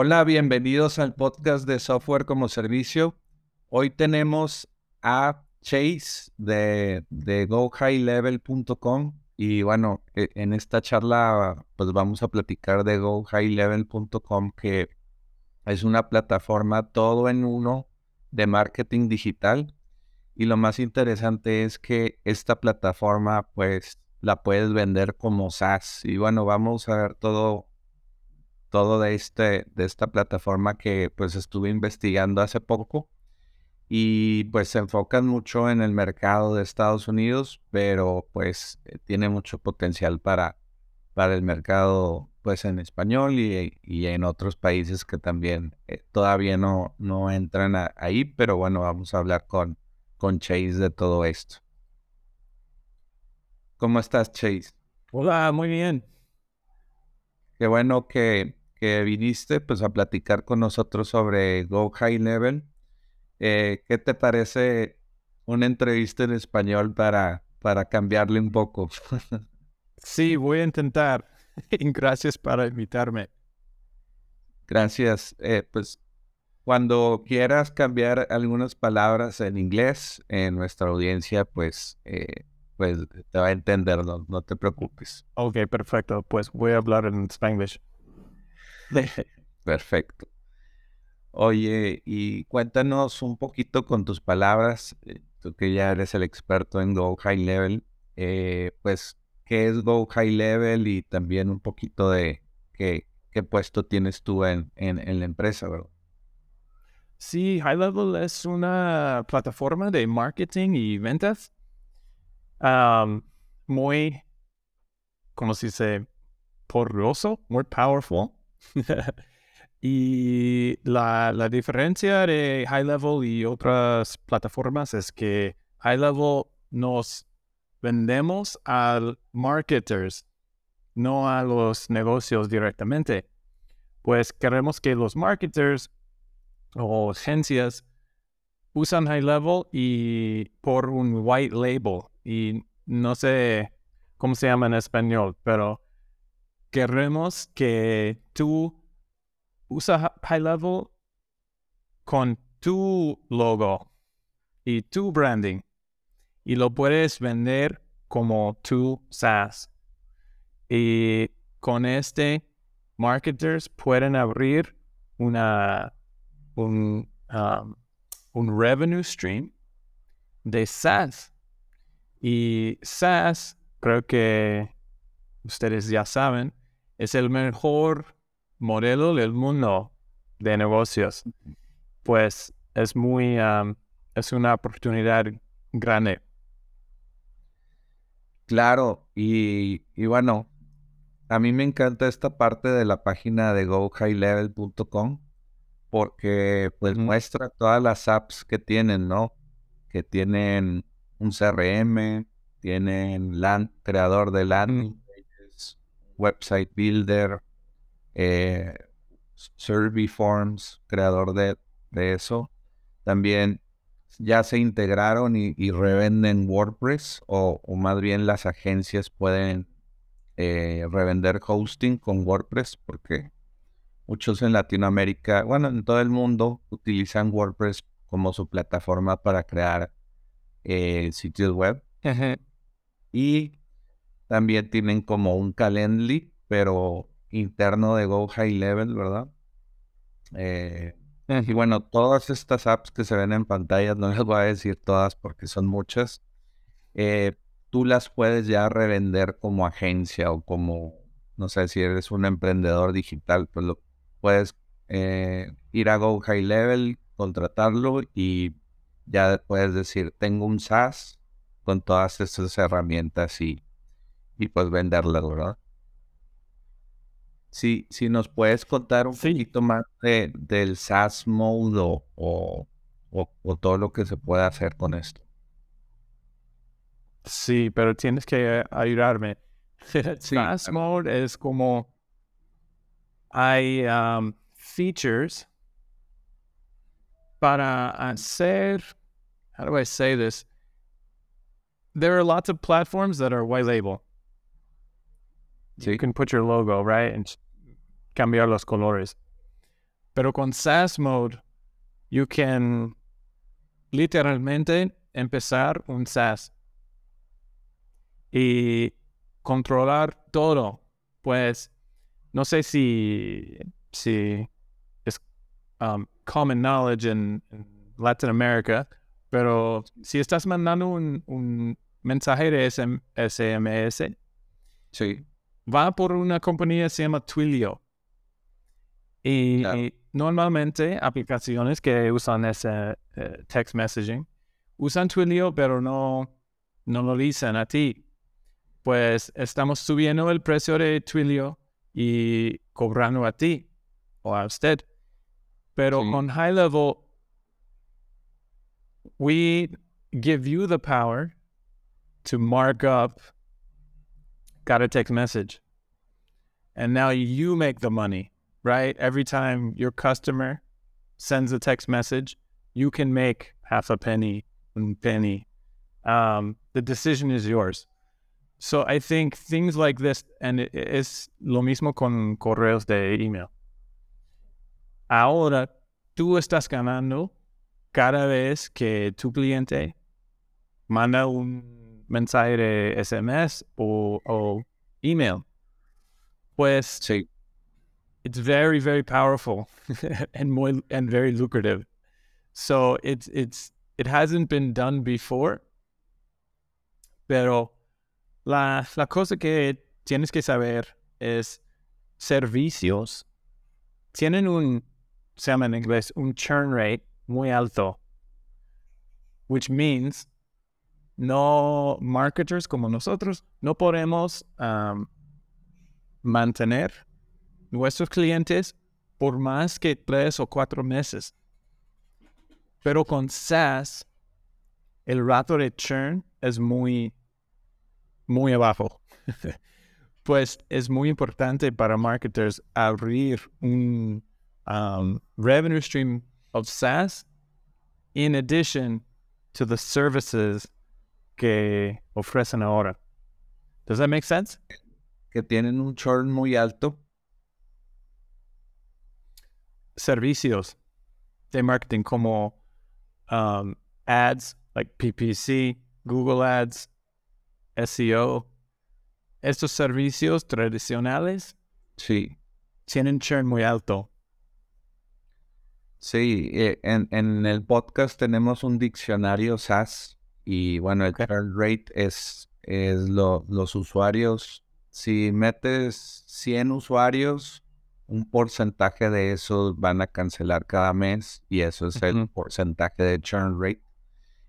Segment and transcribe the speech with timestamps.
[0.00, 3.16] Hola, bienvenidos al podcast de Software como Servicio.
[3.68, 4.68] Hoy tenemos
[5.02, 12.84] a Chase de, de GoHighLevel.com y bueno, e, en esta charla pues vamos a platicar
[12.84, 14.88] de GoHighLevel.com que
[15.66, 17.88] es una plataforma todo en uno
[18.30, 19.74] de marketing digital
[20.36, 26.18] y lo más interesante es que esta plataforma pues la puedes vender como SaaS y
[26.18, 27.67] bueno, vamos a ver todo
[28.70, 33.08] todo de, este, de esta plataforma que pues estuve investigando hace poco
[33.88, 39.28] y pues se enfocan mucho en el mercado de Estados Unidos, pero pues eh, tiene
[39.28, 40.58] mucho potencial para,
[41.14, 46.94] para el mercado pues en español y, en otros países que también eh, todavía no,
[46.98, 49.76] no entran ahí, pero bueno, vamos a hablar con,
[50.16, 51.56] con Chase de todo esto.
[53.76, 54.70] ¿Cómo estás, Chase?
[55.12, 56.04] Hola, muy bien.
[57.58, 62.64] Qué bueno que, que viniste pues a platicar con nosotros sobre Go High Level.
[63.40, 64.98] Eh, ¿Qué te parece
[65.44, 68.88] una entrevista en español para, para cambiarle un poco?
[69.98, 71.28] sí, voy a intentar.
[71.70, 73.30] Gracias para invitarme.
[74.66, 75.34] Gracias.
[75.38, 75.98] Eh, pues
[76.64, 82.44] cuando quieras cambiar algunas palabras en inglés, en nuestra audiencia, pues, eh,
[82.76, 82.98] pues
[83.30, 85.24] te va a entender, no, no te preocupes.
[85.34, 86.22] Ok, perfecto.
[86.22, 87.80] Pues voy a hablar en Spanish.
[89.64, 90.28] Perfecto.
[91.30, 96.80] Oye, y cuéntanos un poquito con tus palabras, eh, tú que ya eres el experto
[96.80, 97.84] en Go High Level,
[98.16, 100.88] eh, pues, ¿qué es Go High Level?
[100.88, 103.06] Y también un poquito de qué,
[103.48, 105.90] puesto tienes tú en, en, la empresa, ¿verdad?
[107.18, 111.52] Sí, High Level es una plataforma de marketing y ventas
[113.66, 114.22] muy,
[115.34, 116.06] ¿cómo se dice?
[116.66, 118.37] Poderoso, muy powerful.
[119.80, 127.26] y la, la, diferencia de High Level y otras plataformas es que High Level nos
[127.80, 129.00] vendemos a
[129.32, 130.26] marketers,
[130.94, 133.28] no a los negocios directamente.
[134.02, 135.90] Pues queremos que los marketers
[136.74, 137.84] o agencias
[138.72, 142.02] usan High Level y por un white label.
[142.24, 143.72] Y no sé
[144.16, 145.80] cómo se llama en español, pero
[146.70, 148.74] queremos que tú
[149.68, 150.88] usa High Level
[152.04, 153.90] con tu logo
[154.64, 155.60] y tu branding
[156.44, 159.70] y lo puedes vender como tu SaaS.
[160.68, 161.30] Y
[161.60, 162.42] con este,
[162.96, 164.74] marketers pueden abrir
[165.18, 165.92] una,
[166.54, 167.74] un, um,
[168.32, 169.52] un revenue stream
[170.44, 171.32] de SaaS.
[172.20, 174.74] Y SaaS, creo que
[175.44, 176.52] ustedes ya saben,
[176.98, 178.04] es el mejor
[178.58, 179.92] modelo del mundo
[180.40, 181.24] de negocios.
[182.02, 183.38] Pues es muy,
[184.14, 185.26] es una oportunidad
[185.72, 186.20] grande.
[188.46, 190.48] Claro, y, bueno,
[191.28, 195.20] a mí me encanta esta parte de la página de gohighlevel.com
[195.90, 199.34] porque pues muestra todas las apps que tienen, ¿no?
[199.88, 200.84] Que tienen
[201.18, 202.26] un CRM,
[202.60, 203.32] tienen
[203.82, 205.07] creador de landing
[206.18, 207.42] website builder,
[208.14, 208.74] eh,
[210.08, 211.56] Forms, creador de,
[211.92, 212.50] eso.
[213.04, 213.60] También
[214.18, 219.68] ya se integraron y, revenden WordPress o, más bien las agencias pueden
[220.36, 223.32] eh, revender hosting con WordPress porque
[224.06, 229.92] muchos en Latinoamérica, bueno, en todo el mundo utilizan WordPress como su plataforma para crear
[230.64, 231.82] eh, sitios web.
[233.12, 233.57] Y
[234.28, 239.28] también tienen como un Calendly, pero interno de Go High Level, ¿verdad?
[240.36, 240.94] Eh,
[241.28, 244.76] y bueno, todas estas apps que se ven en pantalla, no les voy a decir
[244.76, 246.22] todas porque son muchas,
[246.94, 247.36] eh,
[247.70, 250.94] tú las puedes ya revender como agencia o como,
[251.36, 253.80] no sé, si eres un emprendedor digital, pues lo
[254.20, 254.56] puedes
[254.88, 258.54] eh, ir a Go High Level, contratarlo y
[259.06, 261.18] ya puedes decir, tengo un SaaS
[261.62, 263.62] con todas estas herramientas y
[264.38, 265.58] y pues venderla, ¿verdad?
[267.50, 272.68] Sí, si nos puedes contar un poquito más de, del SaaS mode o,
[273.10, 275.22] o, todo lo que se puede hacer con esto.
[277.24, 279.38] Sí, pero tienes que ayudarme.
[280.20, 281.92] SaaS mode es como
[283.32, 285.46] hay um, features
[287.40, 288.82] para hacer.
[289.52, 290.44] How do I say this?
[291.94, 294.02] There are lots of platforms that are white label.
[295.78, 297.12] So you can put your logo, right?
[297.12, 297.36] And
[298.14, 299.14] cambiar los colores.
[300.14, 301.38] Pero con SaaS mode,
[302.10, 302.94] you can
[303.92, 306.50] literalmente empezar un SaaS
[308.32, 308.92] y
[309.44, 310.80] controlar todo.
[311.22, 311.70] Pues
[312.32, 313.58] no sé si,
[313.92, 314.48] si
[315.04, 315.18] es
[315.80, 317.42] um, common knowledge en,
[318.00, 318.86] Latin America,
[319.28, 324.16] pero si estás mandando un, un mensaje de SMS,
[324.92, 325.26] sí.
[325.72, 327.80] Va por una compañía que se llama Twilio.
[329.22, 329.62] Y,
[330.12, 334.26] normalmente aplicaciones que usan ese eh, text messaging
[334.78, 336.30] usan Twilio, pero no,
[336.86, 338.04] no lo dicen a ti.
[338.82, 341.58] Pues estamos subiendo el precio de Twilio
[341.92, 343.68] y cobrando a ti
[344.22, 344.80] o a usted.
[345.74, 346.94] Pero con High Level,
[349.18, 349.68] we
[350.12, 351.36] give you the power
[352.24, 353.20] to mark up
[354.68, 355.60] got a text message.
[356.76, 358.32] And now you make the money,
[358.62, 358.94] right?
[358.98, 360.60] Every time your customer
[361.16, 362.36] sends a text message,
[362.74, 364.44] you can make half a penny,
[364.74, 365.46] one penny.
[366.04, 367.86] Um, the decision is yours.
[368.58, 373.50] So I think things like this, and es lo mismo con correos de email.
[375.10, 375.68] Ahora
[376.14, 377.30] tú estás ganando
[377.94, 379.94] cada vez que tu cliente
[380.88, 381.77] manda un
[382.08, 384.62] mensaje de SMS o, o
[385.04, 385.44] email.
[386.56, 387.28] Pues sí.
[388.24, 389.68] it's very, very powerful
[390.34, 391.84] and muy, and very lucrative.
[392.52, 395.62] So it's it's it hasn't been done before.
[397.28, 397.72] Pero
[398.48, 399.76] La, la cosa que
[400.06, 400.86] tienes que saber
[401.20, 401.60] es
[402.18, 403.24] servicios
[404.14, 404.82] tienen un,
[405.36, 407.98] se llama en inglés, un churn rate muy alto,
[409.48, 410.26] which means
[411.18, 414.44] no marketers como nosotros no podemos
[416.22, 416.92] mantener
[417.70, 418.74] nuestros clientes
[419.18, 421.34] por más que tres o cuatro meses.
[422.82, 424.06] Pero con SaaS,
[425.06, 427.12] el rato de churn es muy
[428.28, 429.00] muy abajo.
[430.22, 434.22] pues es muy importante para marketers abrir un
[434.66, 436.22] um, revenue stream
[436.52, 437.24] of SaaS
[438.14, 439.02] in addition
[439.54, 440.68] to the services
[441.38, 442.98] que ofrecen ahora.
[443.86, 444.58] Does that make sense?
[445.30, 446.98] Que tienen un churn muy alto.
[449.96, 450.76] Servicios
[451.50, 452.54] de marketing como
[453.30, 453.74] um,
[454.06, 456.88] ads, like PPC, Google Ads,
[457.76, 458.46] SEO,
[459.42, 461.56] estos servicios tradicionales
[461.96, 462.36] sí.
[462.84, 464.10] tienen churn muy alto.
[466.00, 470.17] Sí, eh, en, en, el podcast tenemos un diccionario SaaS
[470.50, 474.64] y bueno, el churn rate es, es lo, los usuarios.
[474.88, 477.62] Si metes 100 usuarios,
[478.06, 483.20] un porcentaje de esos van a cancelar cada mes y eso es el porcentaje de
[483.20, 483.82] churn rate.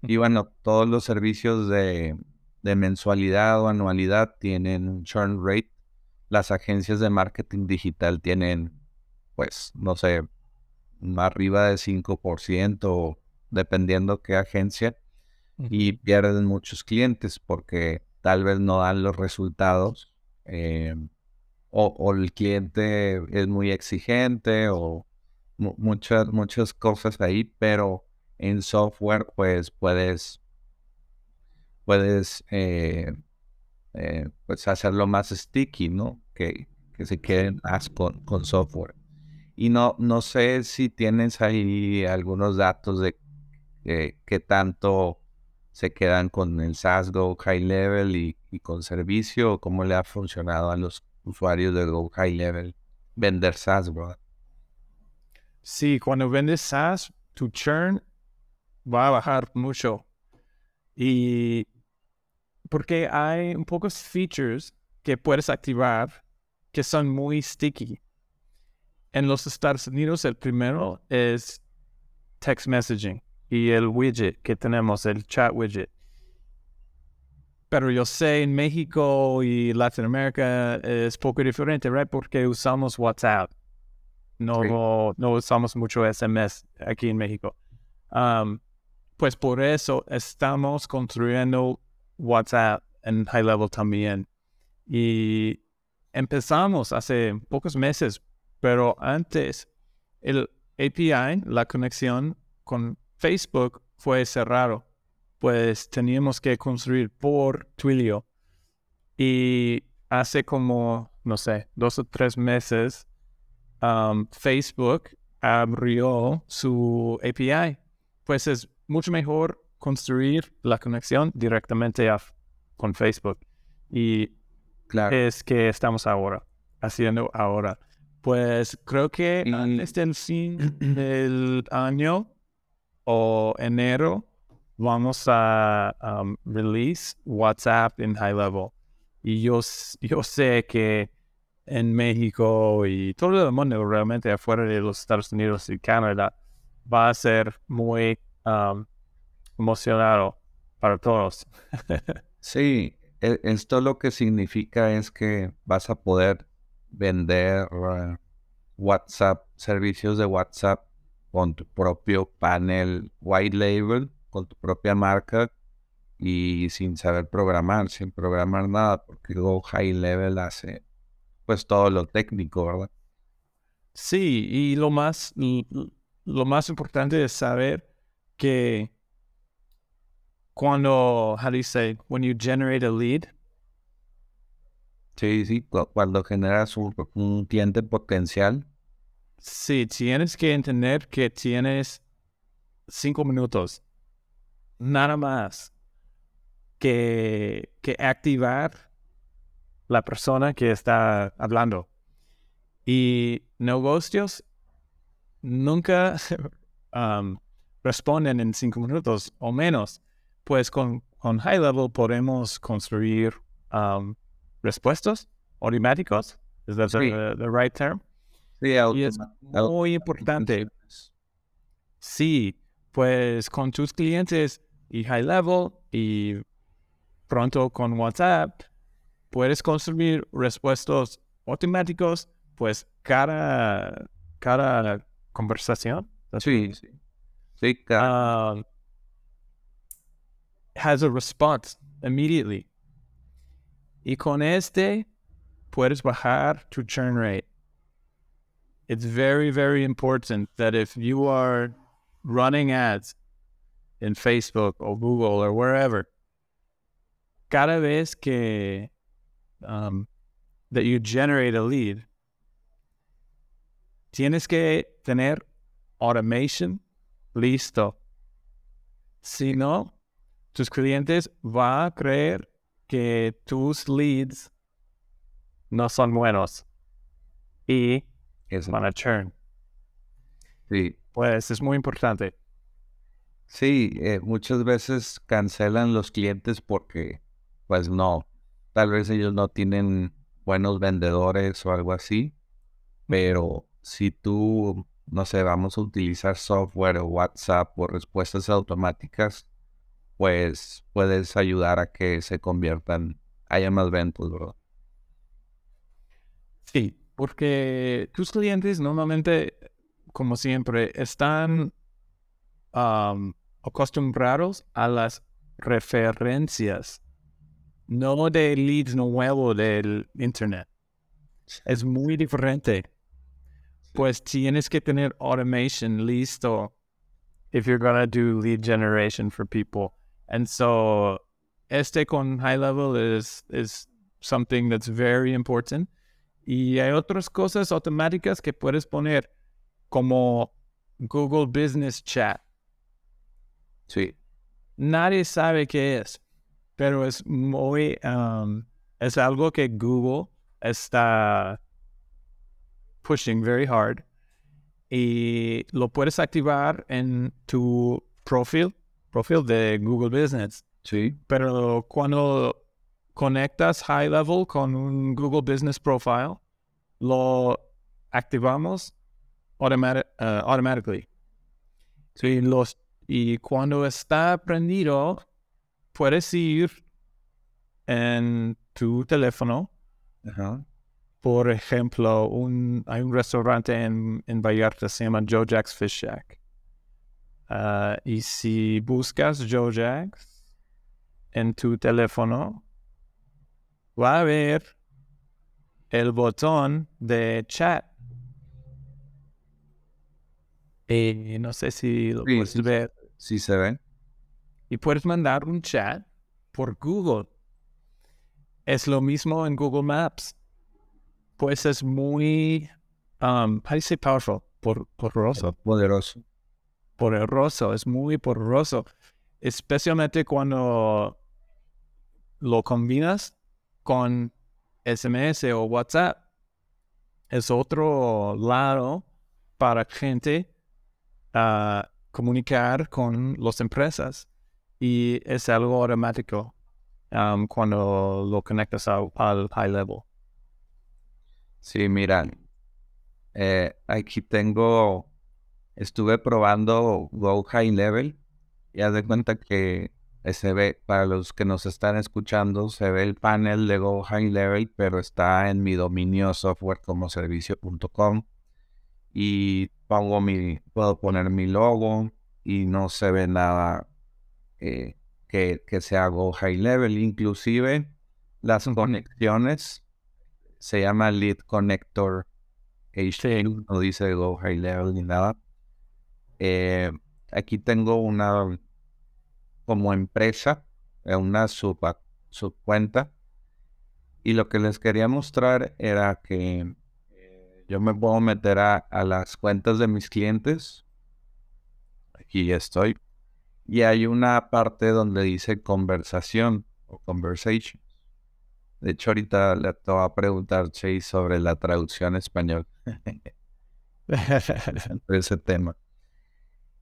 [0.02, 2.16] Y bueno, todos los servicios de,
[2.62, 5.74] de mensualidad o anualidad tienen un churn rate.
[6.30, 8.72] Las agencias de marketing digital tienen,
[9.36, 10.26] pues, no sé,
[11.18, 13.18] arriba de 5%,
[13.50, 14.96] dependiendo qué agencia,
[15.60, 20.14] y pierden muchos clientes porque tal vez no dan los resultados,
[20.46, 20.96] eh,
[21.72, 25.06] o, el cliente es muy exigente, o
[25.58, 28.06] muchas, muchas cosas ahí, pero
[28.38, 30.42] en software, pues puedes
[31.86, 33.12] puedes eh,
[33.94, 36.22] eh, pues hacerlo más sticky, ¿no?
[36.34, 38.96] Que, que se queden más con, con, software.
[39.56, 43.18] Y no, no sé si tienes ahí algunos datos de
[43.84, 45.19] qué tanto
[45.80, 50.72] se quedan con el SaaS Go High Level y, con servicio, cómo le ha funcionado
[50.72, 52.76] a los usuarios de Go High Level
[53.16, 54.14] vender SaaS, bro.
[55.62, 58.04] Sí, cuando vendes SaaS, tu churn
[58.86, 60.06] va a bajar mucho.
[60.98, 61.66] Y
[62.70, 66.26] porque hay un pocos features que puedes activar
[66.74, 68.02] que son muy sticky.
[69.14, 71.62] En los Estados Unidos, el primero es
[72.40, 75.90] text messaging y el widget que tenemos, el chat widget.
[77.70, 82.10] Pero yo sé en México y Latinoamérica es poco diferente, ¿right?
[82.10, 83.52] Porque usamos WhatsApp.
[84.40, 87.56] No, no usamos mucho SMS aquí en México.
[88.12, 88.60] Um,
[89.18, 91.80] pues por eso estamos construyendo
[92.18, 94.28] WhatsApp en high level también.
[94.88, 95.60] Y
[96.14, 98.22] empezamos hace pocos meses,
[98.60, 99.68] pero antes
[100.22, 104.86] el API, la conexión con Facebook fue cerrado,
[105.40, 108.26] pues teníamos que construir por Twilio.
[109.18, 113.06] Y hace como, no sé, dos o tres meses,
[113.82, 115.10] um, Facebook
[115.42, 117.78] abrió su API,
[118.24, 122.10] pues es mucho mejor construir la conexión directamente
[122.78, 123.40] con Facebook.
[123.90, 124.32] Y
[124.88, 125.16] Claro.
[125.16, 126.44] es que estamos ahora,
[126.82, 127.78] haciendo ahora.
[128.22, 132.28] Pues creo que Y- antes del fin del año
[133.12, 134.24] o enero
[134.78, 138.70] vamos a um, release WhatsApp en high level.
[139.24, 139.62] Y yo,
[140.00, 141.10] yo sé que
[141.66, 146.36] en México y todo el mundo realmente afuera de los Estados Unidos y Canadá
[146.92, 148.86] va a ser muy um,
[149.58, 150.38] emocionado
[150.80, 151.48] para todos.
[152.42, 156.48] Sí, e- esto lo que significa es que vas a poder
[156.90, 158.16] vender eh,
[158.78, 160.89] WhatsApp, servicios de WhatsApp
[161.32, 165.52] con tu propio panel white label, con tu propia marca
[166.20, 170.84] y sin saber programar, sin programar nada, porque Go High Level hace
[171.46, 172.92] pues todo lo técnico, ¿verdad?
[173.94, 175.34] Sí, y lo más,
[176.26, 177.94] lo más importante es saber
[178.38, 178.92] que
[180.54, 183.30] cuando, how do you say, when you generate a lead,
[185.18, 188.66] Sí, sí, cu- cuando generas un, un cliente potencial,
[189.40, 192.02] sí, tienes que entender que tienes
[192.88, 193.82] cinco minutos,
[194.80, 195.74] nada más,
[196.80, 198.72] que, que activar
[199.88, 201.90] la persona que está hablando.
[202.86, 204.44] Y negocios
[205.42, 206.18] nunca
[206.94, 207.38] um,
[207.84, 210.02] responden en cinco minutos o menos.
[210.44, 213.34] Pues con, con High Level podemos construir
[213.72, 214.16] um,
[214.64, 215.28] respuestas
[215.62, 216.38] automáticos.
[216.68, 217.10] Is that Sí.
[217.12, 218.02] the, the right term?
[218.62, 220.68] Sí, Y es muy importante.
[222.00, 222.60] Sí,
[222.92, 226.36] pues con tus clientes y High Level y
[227.28, 228.62] pronto con WhatsApp
[229.30, 236.10] puedes construir respuestas automáticos, pues cada, cada conversación.
[236.40, 236.88] Sí, sí.
[237.56, 238.64] Sí, ca- um,
[240.76, 242.66] has a response immediately.
[244.06, 245.06] Y con este
[245.72, 247.49] puedes bajar tu churn rate.
[248.90, 251.76] It's very, very important that if you are
[252.24, 253.14] running ads
[254.02, 256.08] in Facebook or Google or wherever,
[257.52, 258.90] cada vez que
[259.64, 260.08] um,
[260.72, 262.04] that you generate a lead,
[264.12, 265.38] tienes que tener
[266.02, 266.80] automation
[267.36, 267.94] listo.
[269.22, 269.94] Si no,
[270.56, 272.42] tus clientes van a creer
[272.88, 274.50] que tus leads
[275.70, 276.64] no son buenos
[277.68, 278.04] y
[278.50, 278.72] eso.
[278.72, 279.32] van a churn.
[280.70, 282.36] Sí, Pues es muy importante.
[283.48, 287.22] Sí, eh, muchas veces cancelan los clientes porque,
[287.68, 288.28] pues no,
[288.74, 290.14] tal vez ellos no tienen
[290.46, 292.36] buenos vendedores o algo así,
[293.08, 299.48] pero si tú, no sé, vamos a utilizar software o WhatsApp o respuestas automáticas,
[300.18, 304.56] pues puedes ayudar a que se conviertan, haya más ventas, ¿verdad?
[306.66, 309.54] Sí, porque tus clientes normalmente,
[310.14, 311.74] como siempre, están
[312.74, 315.22] um, acostumbrados a las
[315.58, 317.02] referencias,
[317.88, 320.66] no de leads nuevo del internet.
[321.66, 322.86] Es muy diferente.
[323.94, 326.72] Pues tienes que tener automation listo
[327.52, 329.92] if you're gonna do lead generation for people.
[330.30, 331.20] And so
[331.70, 333.90] este con high level is is
[334.22, 335.90] something that's very important.
[336.52, 339.32] Y hay otras cosas automáticas que puedes poner
[339.88, 340.52] como
[340.98, 342.42] Google Business Chat.
[343.86, 344.16] Sí,
[344.76, 346.20] Nadie sabe qué es,
[346.76, 348.66] pero es muy, um,
[349.00, 350.28] es algo que Google
[350.60, 351.62] está
[353.04, 354.04] pushing very hard
[354.90, 358.76] y lo puedes activar en tu perfil,
[359.12, 360.66] perfil de Google Business.
[360.84, 362.59] sí, Pero cuando
[363.20, 366.40] conectas High Level con un Google Business Profile,
[367.00, 367.60] lo
[368.12, 368.94] activamos
[369.60, 371.06] automati- uh, automatically.
[372.16, 375.22] Sí, los, y cuando está prendido,
[375.92, 376.72] puedes ir
[377.88, 379.70] en tu teléfono.
[381.20, 386.40] Por ejemplo, un, hay un restaurante en, en Vallarta, se llama Joe Jack's Fish Shack.
[387.50, 390.46] Ah, y si buscas Joe Jack's
[391.34, 392.64] en tu teléfono,
[394.00, 394.64] va a haber
[395.90, 397.86] el botón de chat.
[400.88, 402.94] Y no sé si lo Sí, puedes sí, ver.
[403.18, 403.80] sí se ven,
[404.70, 406.06] Y puedes mandar un chat
[406.52, 407.28] por Google.
[408.66, 410.36] Es lo mismo en Google Maps.
[411.38, 412.70] Pues es muy,
[413.22, 414.42] um, how do you say powerful?
[414.60, 415.54] por, poderoso.
[415.64, 416.22] Poderoso.
[416.98, 418.86] Poderoso, es muy poderoso.
[419.40, 421.18] Especialmente cuando
[422.40, 423.34] lo combinas
[423.90, 424.32] con
[424.86, 426.16] SMS o WhatsApp.
[427.28, 429.04] Es otro lado
[429.58, 430.54] para gente
[431.34, 434.30] a comunicar con las empresas
[434.80, 436.54] y es algo automático
[437.12, 440.02] um, cuando lo conectas al high level.
[441.60, 442.30] Sí, mira,
[443.34, 445.10] eh, aquí tengo,
[445.76, 448.20] estuve probando Go High Level
[448.72, 449.92] y haz de cuenta que
[450.26, 454.32] se ve, para los que nos están escuchando, se ve el panel de Go High
[454.32, 458.24] Level, pero está en mi dominio software como servicio.com
[459.14, 462.12] y pongo mi, puedo poner mi logo
[462.44, 463.88] y no se ve nada
[464.60, 464.98] eh,
[465.28, 467.90] que, que sea Go High Level, inclusive
[468.42, 469.84] las conexiones
[470.60, 472.28] se llama Lead Connector
[472.94, 475.38] HTML, no dice Go High Level ni nada.
[476.40, 476.92] Eh,
[477.32, 478.60] aquí tengo una
[479.70, 480.66] como empresa,
[481.06, 481.80] eh, una sub,
[482.32, 483.12] subcuenta.
[484.24, 486.74] Y lo que les quería mostrar era que
[487.12, 490.88] eh, yo me puedo meter a, a, las cuentas de mis clientes.
[492.16, 492.98] Aquí estoy.
[493.68, 497.80] Y hay una parte donde dice conversación o conversation.
[498.82, 502.66] De hecho, ahorita le te voy a preguntar, Chase, sobre la traducción español.
[505.10, 505.78] ese tema.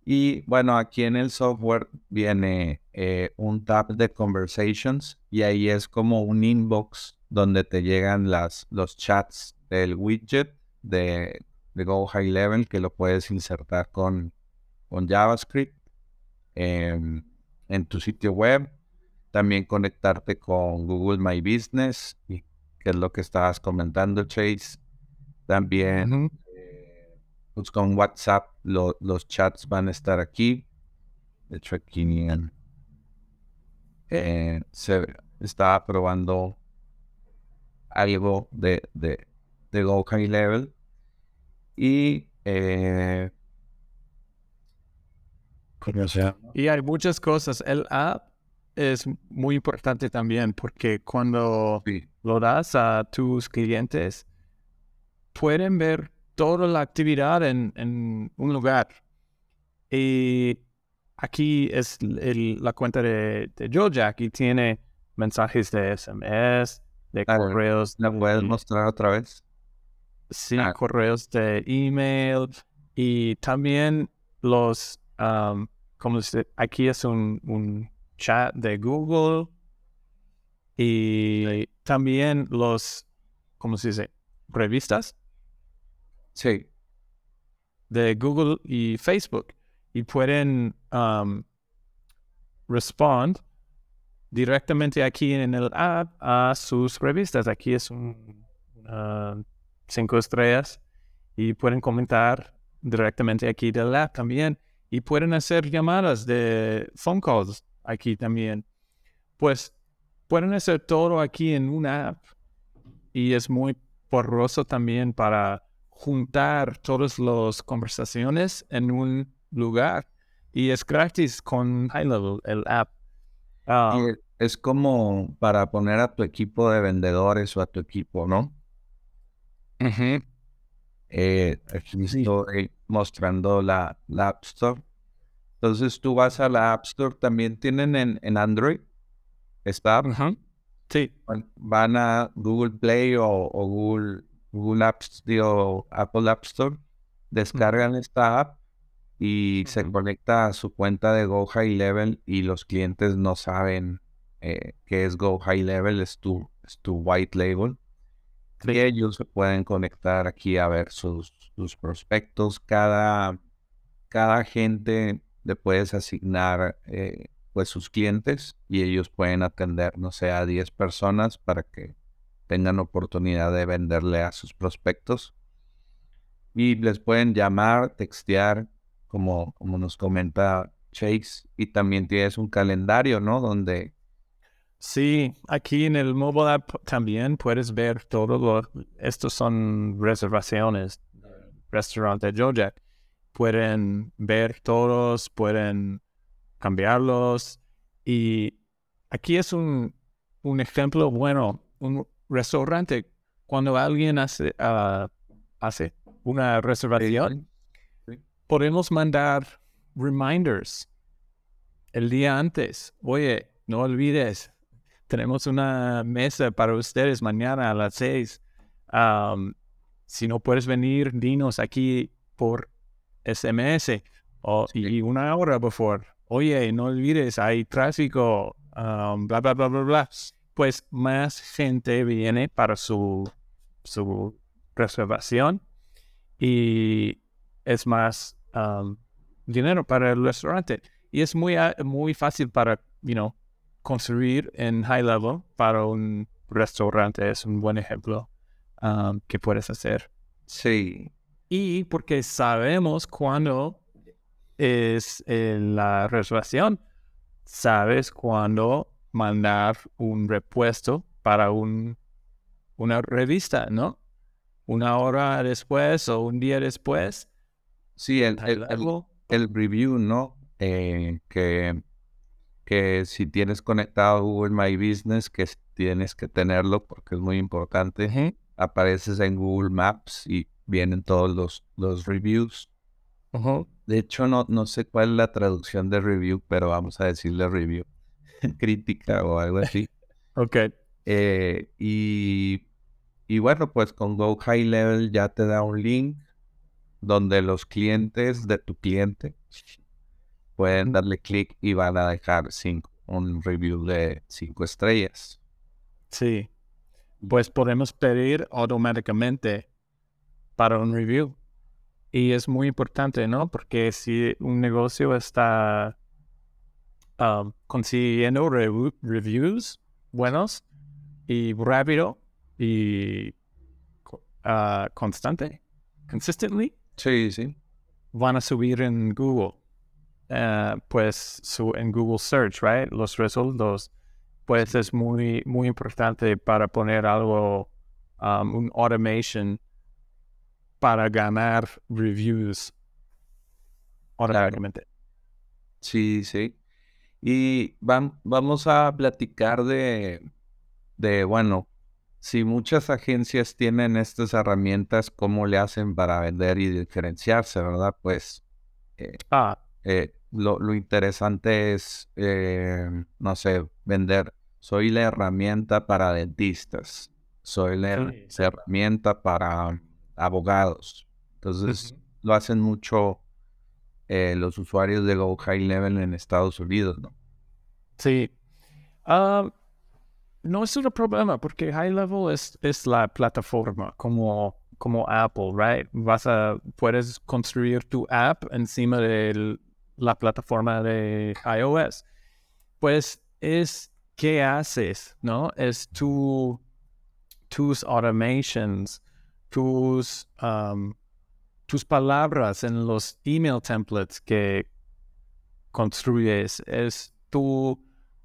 [0.10, 5.90] Y bueno, aquí en el software viene eh, un tab de conversations y ahí es
[5.90, 11.42] como un inbox donde te llegan las, los chats del widget de,
[11.74, 14.32] de Go High Level que lo puedes insertar con,
[14.88, 15.76] con JavaScript
[16.56, 17.26] en
[17.90, 18.70] tu sitio web
[19.32, 22.44] también conectarte con Google My Business, que
[22.84, 24.80] es lo que estabas comentando, Chase.
[25.46, 26.32] También
[27.72, 30.66] con WhatsApp los chats van a estar aquí.
[31.50, 32.28] De hecho, aquí
[34.10, 35.08] eh, se
[35.40, 36.58] está probando
[37.90, 39.28] algo de, de,
[39.72, 40.74] de Go High Level.
[41.76, 43.30] Y eh,
[46.54, 47.64] y hay muchas cosas.
[47.66, 48.30] El app
[48.76, 51.84] es muy importante también porque cuando
[52.24, 54.28] lo das a tus clientes,
[55.34, 58.88] pueden ver toda la actividad en, un lugar.
[59.90, 60.60] Y
[61.18, 64.80] aquí es la cuenta de, de Jojack y tiene
[65.16, 67.96] mensajes de SMS, de correos.
[67.98, 69.44] ¿La puedes mostrar otra vez?
[70.30, 70.74] Sí, ah.
[70.74, 72.50] correos de email
[72.94, 74.10] y también
[74.42, 76.20] los, como
[76.56, 79.48] aquí es un chat de Google
[80.78, 83.08] y también los,
[83.58, 84.12] ¿cómo se dice?
[84.50, 85.16] Revistas.
[86.38, 86.68] Sí.
[87.90, 89.56] De Google y Facebook.
[89.92, 91.44] Y pueden um,
[92.68, 93.40] respond
[94.30, 97.48] directamente aquí en el app a sus revistas.
[97.48, 98.46] Aquí es un,
[99.88, 100.80] cinco estrellas
[101.36, 104.60] y pueden comentar directamente aquí del app también.
[104.92, 108.64] Y pueden hacer llamadas de phone calls aquí también.
[109.38, 109.74] Pues
[110.28, 112.24] pueden hacer todo aquí en una app
[113.12, 113.76] y es muy
[114.10, 115.67] porroso también para
[115.98, 120.08] juntar todas las conversaciones en un lugar
[120.54, 122.92] y es gratis con High Level, el app.
[123.66, 124.00] Ah,
[124.40, 128.54] es como para poner a tu equipo de vendedores o a tu equipo, ¿no?
[131.10, 134.82] Eh, estoy mostrando la, la App Store.
[135.56, 138.80] Entonces tú vas a la App Store, también tienen en, Android.
[139.64, 140.04] Está.
[140.90, 141.12] Sí.
[141.56, 144.24] Van a Google Play o, Google,
[144.58, 146.78] Google Apps o Apple App Store,
[147.30, 148.60] descargan esta app
[149.20, 154.02] y se conecta a su cuenta de Go High Level y los clientes no saben
[154.42, 157.78] eh, qué es Go High Level, es tu, es tu white label.
[158.64, 162.60] Y ellos se pueden conectar aquí a ver sus, sus prospectos.
[162.60, 163.40] Cada,
[164.10, 170.32] cada gente le puedes asignar eh, pues sus clientes y ellos pueden atender, no sé,
[170.32, 171.96] a 10 personas para que
[172.48, 175.36] tengan oportunidad de venderle a sus prospectos.
[176.54, 178.68] Y les pueden llamar, textear,
[179.08, 181.48] como, como nos comenta Chase.
[181.56, 183.40] Y también tienes un calendario, ¿no?
[183.40, 183.94] Donde...
[184.80, 188.70] Sí, aquí en el mobile app también puedes ver todo lo...
[188.98, 191.02] Estos son reservaciones.
[191.70, 192.82] Restaurante Jojack
[193.38, 196.02] pueden ver todos, pueden
[196.58, 197.60] cambiarlos.
[198.04, 198.60] Y
[199.12, 199.94] aquí es un,
[200.60, 203.10] ejemplo bueno, un restaurante,
[203.46, 205.08] cuando alguien hace, ah,
[205.60, 207.48] hace una reservación,
[208.48, 209.48] podemos mandar
[209.96, 210.90] reminders
[211.94, 212.94] el día antes.
[213.02, 214.52] Oye, no olvides,
[215.08, 218.42] tenemos una mesa para ustedes mañana a las seis.
[220.06, 222.70] si no puedes venir, dinos aquí por
[223.26, 224.02] SMS
[224.42, 226.06] o y una hora before.
[226.30, 230.10] Oye, no olvides, hay tráfico, bla, bla, bla, bla, bla.
[230.58, 233.32] Pues más gente viene para su,
[233.84, 234.36] su
[234.76, 235.62] reservación
[236.40, 237.22] y
[237.64, 238.36] es más
[239.46, 240.82] dinero para el restaurante.
[241.12, 243.36] Y es muy, muy fácil para, you know,
[243.84, 247.30] construir en high level para un restaurante.
[247.30, 248.28] Es un buen ejemplo
[249.28, 250.10] que puedes hacer.
[250.48, 251.12] Sí.
[251.50, 253.80] Y porque sabemos cuándo
[254.58, 256.80] es la reservación,
[257.44, 261.98] sabes cuándo mandar un repuesto para un,
[262.76, 264.00] una revista, ¿no?
[264.66, 267.30] Una hora después o un día después.
[267.96, 268.38] Sí, el,
[269.30, 270.38] el, review, ¿no?
[270.60, 271.82] Eh, que,
[272.66, 278.36] que si tienes conectado Google My Business, que tienes que tenerlo porque es muy importante.
[278.56, 282.70] Apareces en Google Maps y vienen todos los, los reviews.
[283.86, 287.48] De hecho, no, no sé cuál es la traducción de review, pero vamos a decirle
[287.48, 287.86] review.
[288.58, 289.88] Crítica o algo así.
[290.36, 290.58] ok.
[291.06, 292.66] Eh, y,
[293.28, 296.18] y bueno, pues con Go High Level ya te da un link
[297.02, 299.36] donde los clientes de tu cliente
[300.56, 305.40] pueden darle clic y van a dejar cinco, un review de cinco estrellas.
[306.10, 306.50] Sí.
[307.28, 309.70] Pues podemos pedir automáticamente
[310.56, 311.36] para un review.
[312.12, 313.50] Y es muy importante, ¿no?
[313.50, 315.98] Porque si un negocio está
[317.20, 319.80] um, consiguiendo reviews
[320.12, 320.64] buenos
[321.28, 322.20] y rápido
[322.58, 323.34] y
[324.46, 325.62] uh, constante,
[326.10, 327.56] consistently, sí, sí.
[328.14, 329.54] van a subir en Google.
[330.30, 332.92] Uh, pues su, en Google Search, right?
[332.92, 333.90] Los resultados.
[334.46, 337.70] Pues es muy, muy importante para poner algo,
[338.22, 339.60] um, un automation
[340.80, 342.74] para ganar reviews
[344.18, 344.88] automáticamente.
[345.82, 346.56] Sí, sí.
[347.22, 350.22] Y vamos a platicar de,
[350.98, 351.68] de, bueno,
[352.20, 357.96] si muchas agencias tienen estas herramientas, ¿cómo le hacen para vender y diferenciarse, verdad?
[358.02, 358.44] Pues
[358.98, 359.58] eh, ah.
[359.84, 364.34] Eh, lo, lo, interesante es, eh, no sé, vender.
[364.60, 367.12] Soy la herramienta para dentistas.
[367.42, 369.82] Soy la herramienta para
[370.18, 371.08] abogados.
[371.36, 373.22] Entonces, lo hacen mucho
[374.08, 377.14] eh, los usuarios de Go High Level en Estados Unidos, ¿no?
[377.98, 378.32] Sí.
[379.06, 379.50] Ah,
[380.44, 385.88] no es un problema porque High Level es, es la plataforma como, como Apple, right?
[385.92, 389.58] Vas a, puedes construir tu app encima de
[389.98, 392.06] la plataforma de iOS.
[392.80, 395.52] Pues es qué haces, ¿no?
[395.56, 396.60] Es tu,
[397.50, 399.02] tus automations,
[399.50, 400.28] tus,
[401.68, 404.68] tus palabras en los email templates que
[405.72, 407.80] construyes, es tu,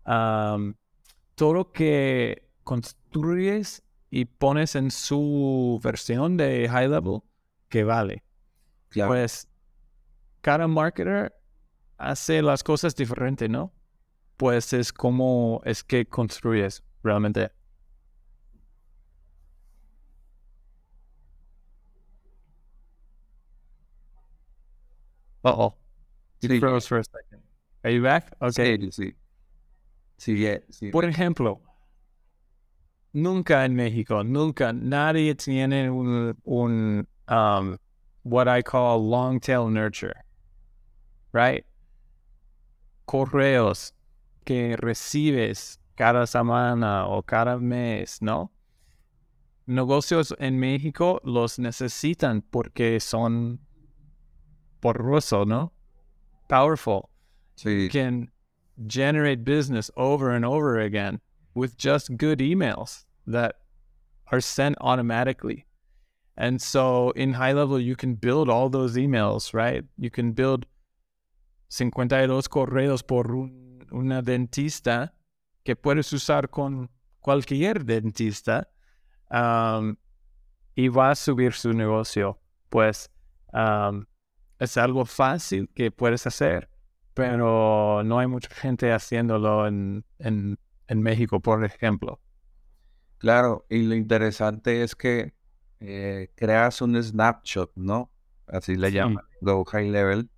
[0.05, 7.21] todo lo que construyes y pones en su versión de high level
[7.69, 8.23] que vale.
[8.95, 9.49] Pues
[10.41, 11.35] cada marketer
[11.99, 13.73] hace las cosas diferente, ¿no?
[14.37, 17.51] Pues es como es que construyes realmente.
[25.45, 25.75] Uh oh.
[26.41, 27.43] You froze for a second.
[27.85, 28.33] Are you back?
[28.41, 28.79] Okay.
[28.79, 29.15] Sí, sí.
[30.71, 31.61] Sí, Por ejemplo,
[33.13, 37.77] nunca en México, nunca, nadie tiene un, un um,
[38.23, 40.15] what I call long tail nurture,
[41.33, 41.65] right?
[43.07, 43.93] Correos
[44.45, 48.53] que recibes cada semana o cada mes, ¿no?
[49.67, 53.59] Negocios en México los necesitan porque son
[54.83, 54.95] por
[55.47, 55.73] ¿no?
[56.49, 57.09] Powerful.
[57.57, 57.89] Sí.
[57.91, 58.29] Can
[58.87, 61.21] generate business over and over again
[61.55, 63.57] with just good emails that
[64.31, 65.67] are sent automatically.
[66.37, 69.85] And so in high level, you can build all those emails, right?
[69.99, 70.67] You can build
[71.69, 75.11] 52 correos por un, una dentista
[75.65, 76.89] que puedes usar con
[77.21, 78.67] cualquier dentista
[79.31, 79.97] um,
[80.75, 82.39] y va a subir su negocio.
[82.71, 83.09] Pues
[83.53, 84.07] um,
[84.63, 86.69] es algo fácil que puedes hacer,
[87.15, 92.21] pero no hay mucha gente haciéndolo en, en, en México, por ejemplo.
[93.19, 95.35] Claro, y lo interesante es que
[95.81, 98.11] eh, creas un snapshot, ¿no?
[98.47, 100.31] Así le llaman Go High Level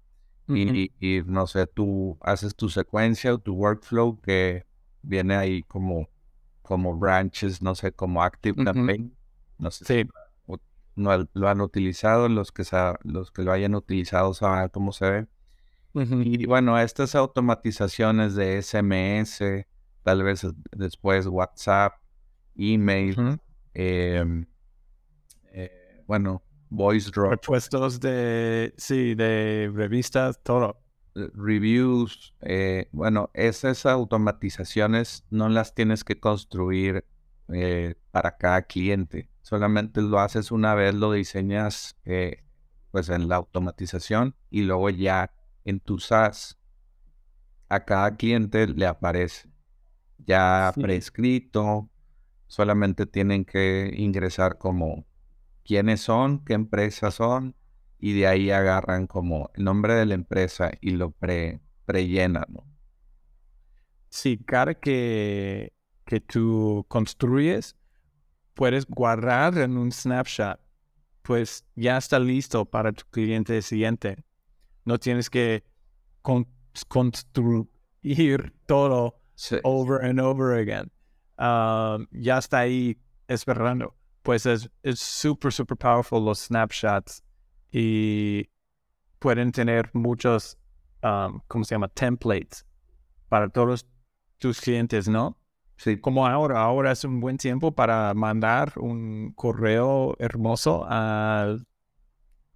[0.49, 4.67] y, y, no sé, tú haces tu secuencia o tu workflow que
[5.03, 6.09] viene ahí como,
[6.63, 9.17] como branches, no sé, como Active Campaign.
[9.59, 10.09] No sé si
[10.97, 12.65] no, lo han utilizado, los que,
[13.03, 15.27] los que lo hayan utilizado saben cómo se ve.
[15.95, 19.65] Y bueno, estas automatizaciones de SMS,
[20.03, 21.95] tal vez después WhatsApp,
[22.57, 23.39] email,
[23.75, 24.45] em,
[25.53, 27.45] eh, bueno, voice drop.
[27.47, 30.81] Puestos de, sí, de revistas, todo.
[31.15, 37.05] Eh, reviews, eh, bueno, esas automatizaciones no las tienes que construir
[38.11, 39.29] para cada cliente.
[39.45, 41.97] Solamente lo haces una vez, lo diseñas
[42.91, 45.33] pues en la automatización y luego ya
[45.65, 46.59] en tu SaaS
[47.69, 49.55] a cada cliente le aparece
[50.19, 51.91] ya prescrito,
[52.47, 55.07] solamente tienen que ingresar como
[55.63, 57.55] quiénes son, qué empresas son,
[57.99, 62.47] y de ahí agarran como el nombre de la empresa y lo pre, prellenan.
[62.49, 62.67] ¿no?
[64.09, 65.73] Sí, cada que,
[66.07, 67.77] que tú construyes,
[68.55, 70.59] puedes guardar en un snapshot,
[71.23, 74.25] pues ya está listo para tu cliente siguiente.
[74.85, 75.65] No tienes que
[76.89, 79.21] construir todo
[79.65, 80.91] over and over again.
[81.39, 82.97] Um, ya está ahí
[83.29, 83.95] esperando.
[84.23, 87.23] Pues es súper, súper powerful los snapshots
[87.71, 88.49] y
[89.19, 90.57] pueden tener muchos,
[91.03, 91.89] um, ¿cómo se llama?
[91.89, 92.65] Templates
[93.29, 93.87] para todos
[94.39, 95.37] tus clientes, ¿no?
[95.77, 95.97] Sí.
[95.99, 101.57] Como ahora, ahora es un buen tiempo para mandar un correo hermoso a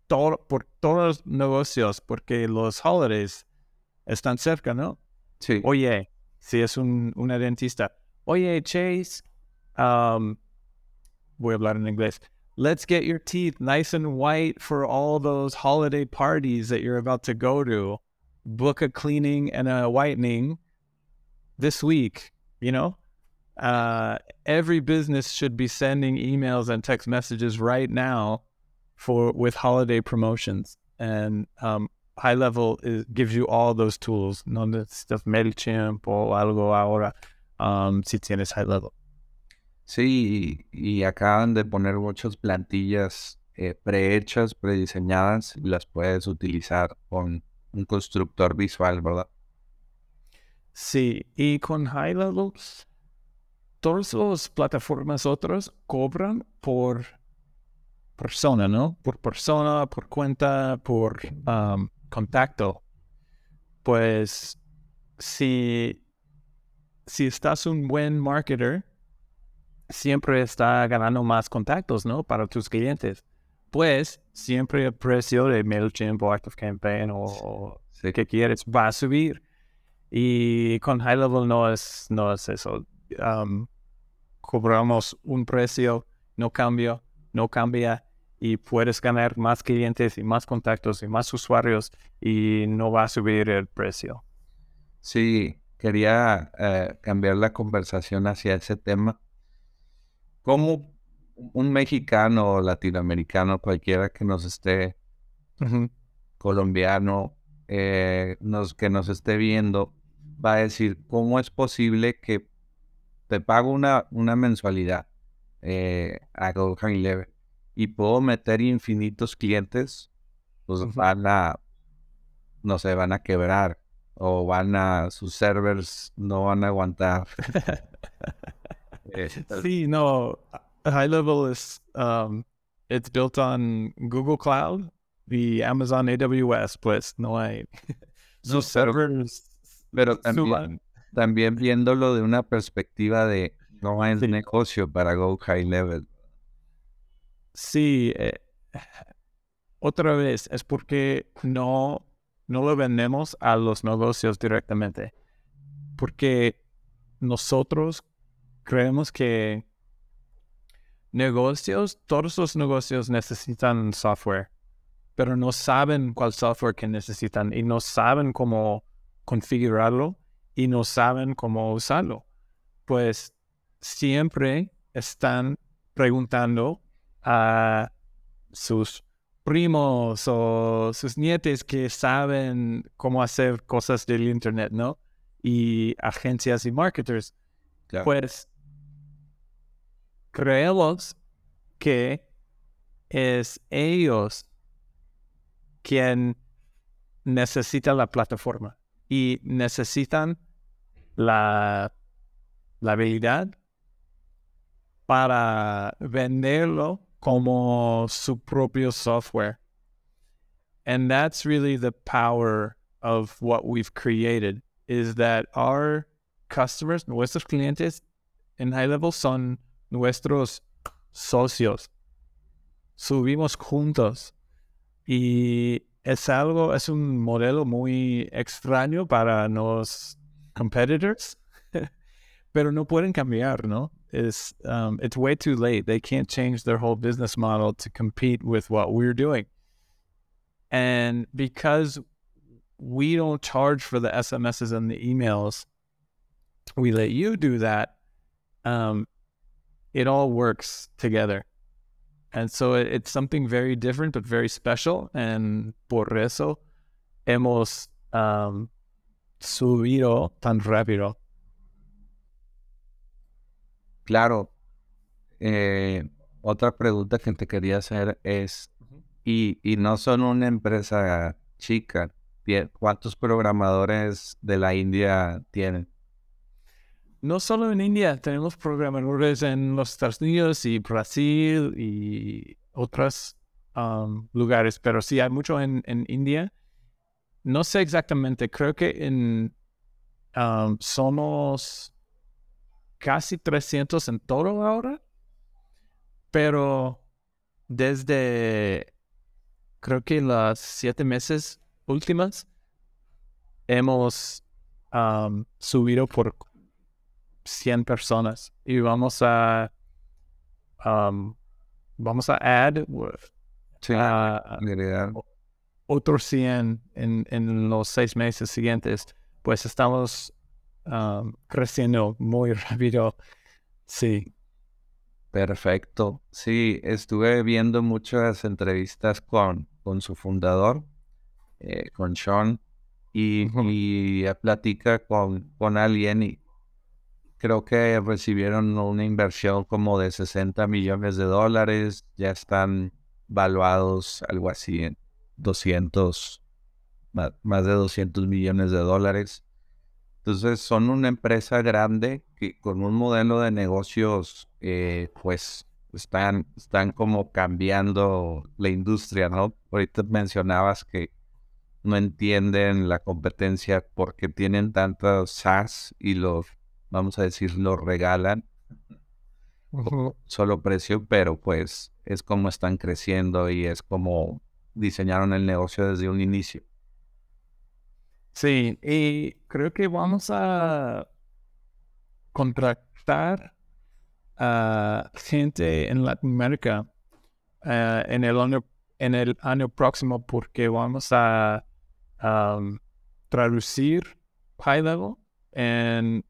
[0.07, 3.47] todo, por todos los negocios, porque los holidays
[4.07, 4.99] están cerca, ¿no?
[5.41, 5.61] Sí.
[5.65, 7.93] Oye, si es un, una dentista,
[8.25, 9.23] oye, Chase,
[9.77, 10.37] um,
[11.39, 12.21] voy a hablar en inglés.
[12.57, 17.23] Let's get your teeth nice and white for all those holiday parties that you're about
[17.25, 18.01] to go to.
[18.45, 20.59] Book a cleaning and a whitening
[21.57, 22.97] this week, you know?
[23.59, 28.43] Uh, every business should be sending emails and text messages right now
[28.95, 30.77] for with holiday promotions.
[30.99, 32.79] And um, high level
[33.13, 34.43] gives you all those tools.
[34.47, 37.15] No necesitas MailChimp o algo ahora
[37.59, 38.93] um, si tienes high level.
[39.85, 47.43] Sí, y, acaban de poner muchas plantillas eh, prehechas, prediseñadas, y las puedes utilizar con
[47.73, 49.29] un constructor visual, ¿verdad?
[50.75, 52.53] Sí, y con High Level,
[53.81, 57.05] todas las plataformas otras cobran por
[58.17, 58.99] persona, ¿no?
[59.03, 62.83] Por persona, por cuenta, por um, contacto,
[63.83, 64.61] pues
[65.19, 66.05] si,
[67.07, 68.85] si estás un buen marketer,
[69.89, 72.23] siempre está ganando más contactos, ¿no?
[72.25, 73.25] Para tus clientes.
[73.71, 79.43] Pues siempre el precio de MailChimp o ActiveCampaign o, o que quieres va a subir.
[80.11, 82.87] Y con High Level no es, no es eso.
[83.19, 83.67] Um,
[84.41, 88.05] cobramos un precio, no cambia, no cambia
[88.41, 93.09] y puedes ganar más clientes y más contactos y más usuarios y no va a
[93.09, 94.25] subir el precio.
[95.01, 99.21] Sí, quería eh, cambiar la conversación hacia ese tema.
[100.43, 100.95] ¿Cómo
[101.37, 104.97] un mexicano o latinoamericano, cualquiera que nos esté,
[106.39, 107.37] colombiano,
[107.69, 109.95] eh, nos, que nos esté viendo,
[110.45, 112.49] va a decir, ¿cómo es posible que
[113.29, 115.07] te pago una, una mensualidad
[115.63, 117.29] eh, a Go Level?
[117.75, 120.11] y puedo meter infinitos clientes,
[120.67, 121.61] pues van a,
[122.65, 123.79] no sé, van a quebrar
[124.15, 127.29] o van a, sus servers no van a aguantar.
[129.63, 130.39] Sí, no,
[130.85, 132.45] High Level es, um,
[132.91, 134.91] it's built on Google Cloud
[135.31, 137.65] y Amazon AWS, pues no hay.
[138.43, 139.49] sus servers.
[139.93, 140.81] Pero también,
[141.15, 146.07] también viéndolo de una perspectiva de no hay negocio para Go High Level.
[147.55, 148.41] Sí, eh,
[149.79, 152.07] otra vez es porque no,
[152.47, 155.15] no lo vendemos a los negocios directamente.
[155.97, 156.61] Porque
[157.21, 158.05] nosotros
[158.63, 159.65] creemos que
[161.11, 164.51] negocios, todos los negocios necesitan software,
[165.15, 168.85] pero no saben cuál software que necesitan y no saben cómo
[169.25, 170.17] configurarlo
[170.59, 172.27] y no saben cómo usarlo.
[172.85, 173.33] Pues
[173.81, 175.57] siempre están
[175.95, 176.83] preguntando
[177.23, 177.93] a
[178.51, 179.05] sus
[179.45, 184.99] primos o sus nietes que saben cómo hacer cosas del Internet, ¿no?
[185.45, 187.33] Y agencias y marketers.
[188.03, 188.49] Pues
[190.33, 191.17] creemos
[191.79, 192.27] que
[193.11, 194.45] es ellos
[195.83, 196.37] quien
[197.23, 198.77] necesita la plataforma
[199.09, 200.37] y necesitan
[201.19, 201.91] la,
[202.81, 203.55] la habilidad
[205.07, 209.59] para venderlo como su propio software.
[210.87, 216.07] And that's really the power of what we've created is that our
[216.49, 218.01] customers, nuestros clientes
[218.59, 219.59] en high level son
[219.91, 220.61] nuestros
[221.13, 221.89] socios.
[222.97, 224.33] Subimos juntos
[225.07, 230.17] y es algo, es un modelo muy extraño para los
[230.59, 231.37] competitors,
[232.53, 233.91] pero no pueden cambiar, ¿no?
[234.13, 235.87] It's, um, it's way too late.
[235.87, 239.47] They can't change their whole business model to compete with what we're doing.
[240.71, 241.99] And because
[242.79, 245.65] we don't charge for the SMSs and the emails,
[246.77, 247.95] we let you do that.
[248.65, 249.07] Um,
[249.95, 251.45] it all works together.
[252.33, 255.11] And so it, it's something very different, but very special.
[255.15, 256.59] And por eso
[257.27, 258.69] hemos um,
[259.39, 261.19] subido tan rápido.
[264.05, 264.53] Claro.
[265.41, 266.09] Eh,
[266.41, 268.71] otra pregunta que te quería hacer es,
[269.25, 272.13] y, y no son una empresa chica,
[272.79, 275.89] ¿cuántos programadores de la India tienen?
[277.21, 283.37] no solo en India, tenemos programadores en los Estados Unidos y Brasil y otros
[283.75, 286.53] um, lugares, pero sí hay mucho en, India.
[287.45, 289.55] No sé exactamente, creo que en
[290.37, 291.95] um, somos
[292.99, 295.01] casi 300 en todo ahora,
[296.31, 297.01] pero
[297.69, 298.93] desde
[299.81, 302.47] creo que las siete meses últimas
[303.67, 304.45] hemos
[304.93, 306.35] um, subido por
[307.45, 309.73] 100 personas y vamos a
[310.85, 311.35] um,
[311.97, 312.85] vamos a add
[313.81, 313.95] sí,
[315.89, 319.07] otros 100 en, en, los seis meses siguientes.
[319.43, 320.33] Pues estamos
[320.85, 323.17] um, creciendo muy rápido.
[323.87, 324.35] Sí.
[325.31, 326.23] Perfecto.
[326.31, 330.85] Sí, estuve viendo muchas entrevistas con, con su fundador,
[331.59, 332.61] eh, con Sean,
[333.13, 336.39] y, y platica con, con alguien y
[337.39, 342.93] creo que recibieron una inversión como de 60 millones de dólares, ya están
[343.29, 344.99] valuados algo así en
[345.39, 346.43] 200,
[347.13, 349.45] más de 200 millones de dólares.
[350.19, 356.93] Entonces son una empresa grande que con un modelo de negocios, eh, pues están, están
[356.93, 359.57] como cambiando la industria, ¿no?
[359.71, 361.13] Ahorita mencionabas que
[361.83, 366.47] no entienden la competencia porque tienen tantos SaaS y los
[366.91, 368.45] vamos a decir, lo regalan
[370.27, 374.41] solo precio, pero pues es como están creciendo y es como
[374.79, 376.63] diseñaron el negocio desde un inicio.
[378.33, 381.09] Sí, y creo que vamos a
[382.33, 383.55] contratar
[384.37, 386.87] a gente en Latinoamérica
[387.65, 388.65] uh, en, el año,
[388.99, 391.65] en el año próximo porque vamos a
[393.29, 394.19] traducir
[394.61, 395.15] High Level
[395.53, 396.25] en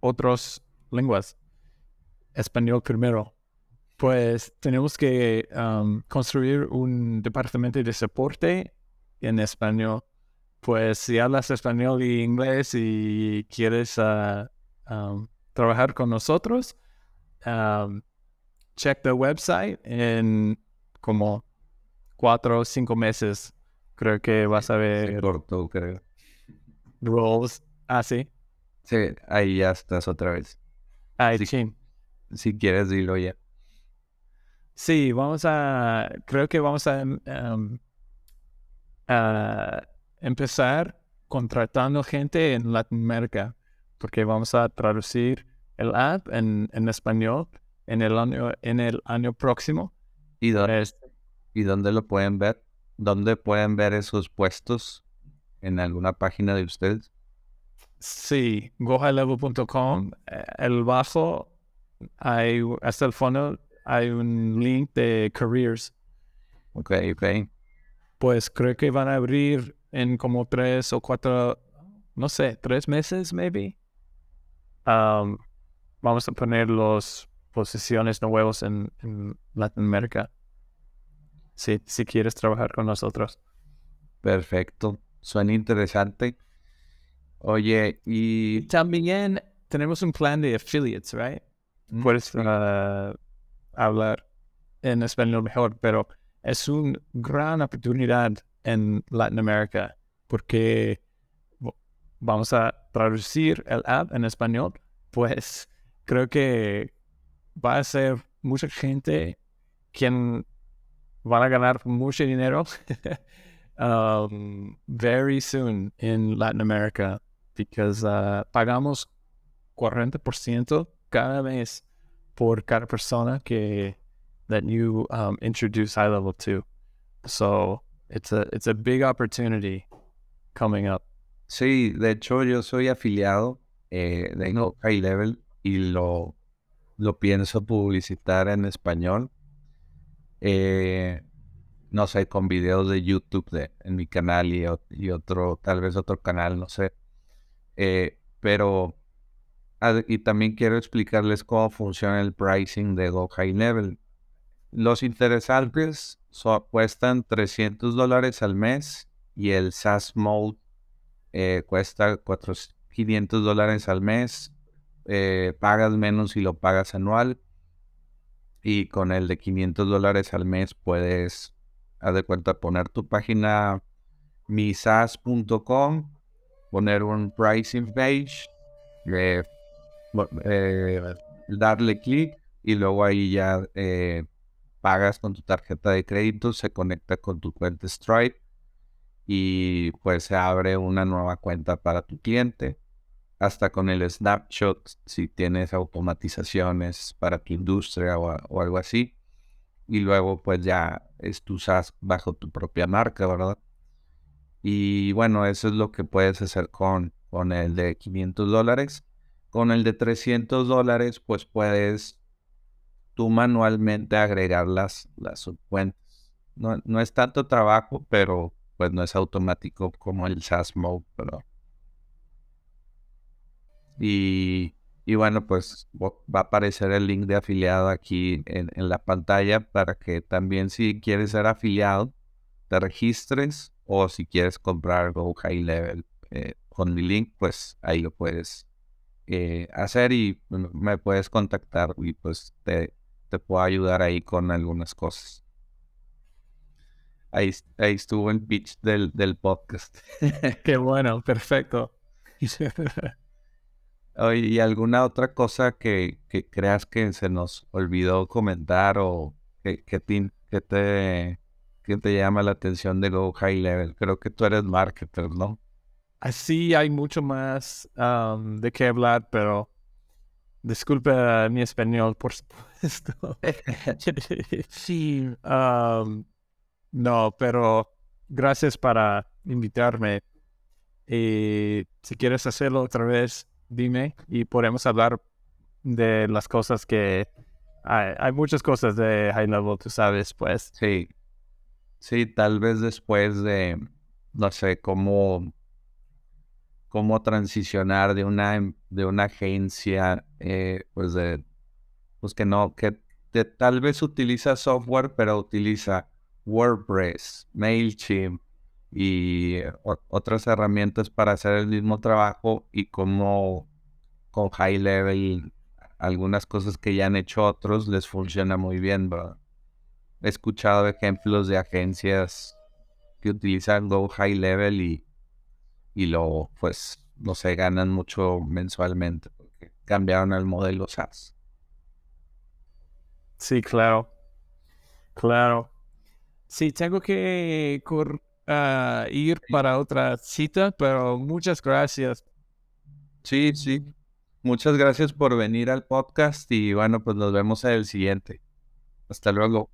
[0.00, 1.36] otras lenguas.
[2.34, 3.37] Español primero.
[3.98, 8.72] Pues tenemos que um, construir un departamento de soporte
[9.20, 10.04] en español.
[10.60, 14.46] Pues si hablas español y inglés y quieres uh,
[14.88, 16.76] um, trabajar con nosotros,
[17.44, 18.00] um,
[18.76, 20.56] check the website en
[21.00, 21.44] como
[22.14, 23.52] cuatro o cinco meses.
[23.96, 25.20] Creo que vas a ver.
[25.20, 26.00] Corto, creo.
[27.00, 27.64] Roles.
[27.88, 28.28] Ah, sí.
[28.84, 30.56] Sí, ahí ya estás otra vez.
[31.16, 31.74] Ahí, sí.
[32.32, 33.34] Si quieres, dilo ya.
[34.78, 37.18] Sí, vamos a, creo que vamos a, em,
[39.08, 39.82] a
[40.20, 43.56] empezar contratando gente en Latinoamérica,
[43.98, 45.44] porque vamos a traducir
[45.78, 47.48] el app en, en español
[47.88, 49.92] en el año, en el año próximo.
[50.38, 50.88] ¿Y dónde,
[51.54, 52.62] ¿Y dónde lo pueden ver?
[52.98, 55.02] ¿Dónde pueden ver esos puestos?
[55.60, 57.10] ¿En alguna página de ustedes?
[57.98, 60.12] Sí, gohighlevel.com.
[60.28, 61.48] Eh, el bajo,
[62.18, 63.58] hay, hasta el fondo,
[63.88, 65.94] hay un link de careers.
[66.74, 67.48] Ok, ok.
[68.18, 71.58] Pues creo que van a abrir en como tres o cuatro,
[72.14, 73.78] no sé, tres meses, maybe.
[74.86, 75.38] Um,
[76.02, 80.30] vamos a poner las posiciones nuevas en, en Latinoamérica.
[81.54, 83.40] Si, si quieres trabajar con nosotros.
[84.20, 85.00] Perfecto.
[85.22, 86.36] Suena interesante.
[87.38, 91.42] Oye, y también tenemos un plan de affiliates, right?
[91.88, 93.14] Mm, Puedes uh,
[93.78, 94.26] hablar
[94.82, 96.08] en español mejor, pero
[96.42, 98.32] es una gran oportunidad
[98.64, 101.00] en Latinoamérica, porque
[102.20, 104.72] vamos a traducir el app en español,
[105.10, 105.68] pues
[106.04, 106.92] creo que
[107.64, 109.38] va a ser mucha gente
[109.92, 110.44] quien
[111.22, 112.64] van a ganar mucho dinero
[113.78, 117.20] um, very soon in Latin America
[117.54, 119.06] because uh, pagamos
[119.76, 121.84] 40% cada mes
[122.38, 123.96] por cada persona que
[124.48, 126.64] that you um, introduce high level to.
[127.26, 129.86] So it's a it's a big opportunity
[130.54, 131.02] coming up.
[131.48, 133.58] Sí, de hecho yo soy afiliado
[133.90, 136.36] eh, de High Level y lo,
[136.96, 139.30] lo pienso publicitar en español.
[140.40, 141.20] Eh,
[141.90, 145.96] no sé, con videos de YouTube de, en mi canal y, y otro, tal vez
[145.96, 146.92] otro canal, no sé.
[147.76, 148.94] Eh, pero,
[150.06, 153.98] y también quiero explicarles cómo funciona el pricing de Go High Level.
[154.70, 156.18] Los interesantes
[156.70, 160.58] cuestan 300 dólares al mes y el SaaS Mode
[161.32, 162.20] eh, cuesta
[162.90, 164.52] 500 dólares al mes.
[165.04, 167.40] Eh, pagas menos si lo pagas anual.
[168.62, 171.54] Y con el de 500 dólares al mes puedes,
[172.00, 173.82] haz de cuenta, poner tu página
[174.48, 176.10] misas.com,
[176.70, 178.48] poner un pricing page,
[179.06, 179.44] eh,
[181.48, 183.62] darle clic y luego ahí ya
[184.80, 188.40] pagas con tu tarjeta de crédito, se conecta con tu cuenta Stripe
[189.26, 192.78] y pues se abre una nueva cuenta para tu cliente.
[193.38, 199.14] Hasta con el snapshot, si tienes automatizaciones para tu industria o, algo así.
[199.86, 203.58] Y luego pues ya es tu SaaS bajo tu propia marca, ¿verdad?
[204.62, 209.04] Y bueno, eso es lo que puedes hacer con, con el de 500 dólares.
[209.50, 212.20] Con el de 300 dólares, pues puedes
[213.14, 216.32] tú manualmente agregar las, las subcuentas.
[216.54, 221.04] No, no es tanto trabajo, pero pues no es automático como el SaaS Mode.
[223.98, 229.60] Y, y bueno, pues va a aparecer el link de afiliado aquí en, la pantalla
[229.60, 232.14] para que también si quieres ser afiliado,
[232.68, 238.00] te registres o si quieres comprar Go High Level eh, con mi link, pues ahí
[238.00, 238.67] lo puedes
[239.30, 242.94] eh, hacer y me puedes contactar y pues te,
[243.28, 245.44] te puedo ayudar ahí con algunas cosas.
[247.30, 249.98] Ahí, ahí estuvo el pitch del, del podcast.
[250.64, 251.92] Qué bueno, perfecto.
[254.34, 260.00] ¿Y alguna otra cosa que, que, creas que se nos olvidó comentar o que, que,
[260.00, 261.38] te, que, te,
[261.82, 263.94] que te llama la atención de Go High Level?
[263.94, 265.60] Creo que tú eres marketer, ¿no?
[266.20, 269.70] Así hay mucho más de qué hablar, pero
[270.62, 271.12] disculpe
[271.50, 273.38] mi español, por supuesto.
[274.68, 275.28] sí.
[276.90, 277.94] No, pero
[278.28, 280.22] gracias para invitarme.
[281.06, 285.22] Y si quieres hacerlo otra vez, dime y podemos hablar
[285.82, 287.28] de las cosas que
[287.84, 290.70] hay, muchas cosas de high level, tú sabes, pues.
[290.74, 291.08] Sí.
[292.00, 293.78] Sí, tal vez después de,
[294.32, 295.52] no sé, cómo,
[296.88, 301.44] cómo transicionar de una, de una agencia, eh, pues de,
[302.20, 302.98] pues que no, que
[303.44, 306.08] tal vez utiliza software, pero utiliza
[306.46, 308.42] WordPress, MailChimp
[308.90, 309.60] y
[310.08, 313.68] otras herramientas para hacer el mismo trabajo y como
[314.30, 315.52] con high level
[315.98, 319.10] algunas cosas que ya han hecho otros les funciona muy bien.
[320.22, 322.56] He escuchado ejemplos de agencias
[323.20, 325.04] que utilizan Go High Level y,
[325.98, 331.34] y lo, pues, no sé, ganan mucho mensualmente porque cambiaron el modelo SaaS.
[333.36, 334.08] Sí, claro.
[335.14, 335.68] Claro.
[336.46, 337.82] Sí, tengo que
[338.46, 342.24] ah, ir para otra cita, pero muchas gracias.
[343.24, 343.84] Sí, sí.
[344.42, 348.40] Muchas gracias por venir al podcast y bueno, pues nos vemos en el siguiente.
[349.08, 349.68] Hasta luego.